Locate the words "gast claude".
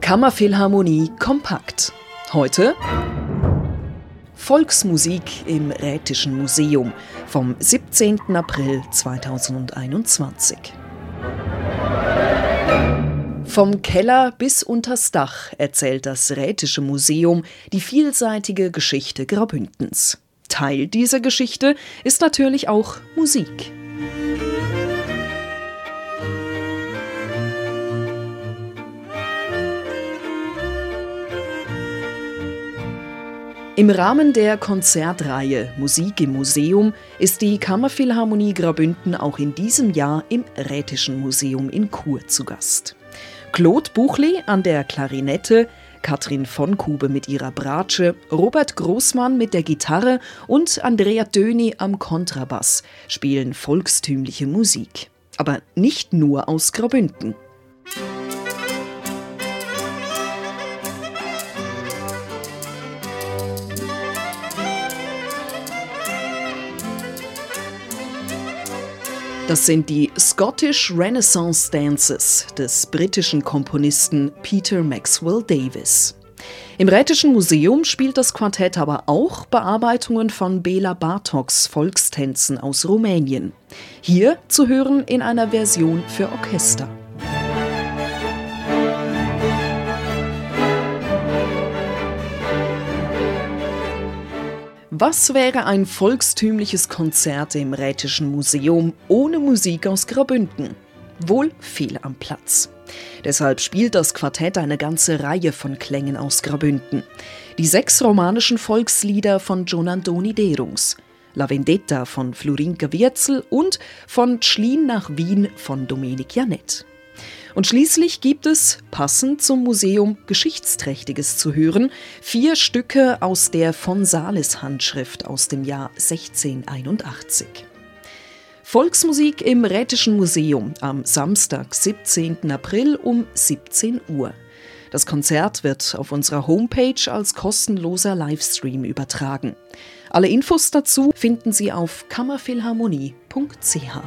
42.44-43.88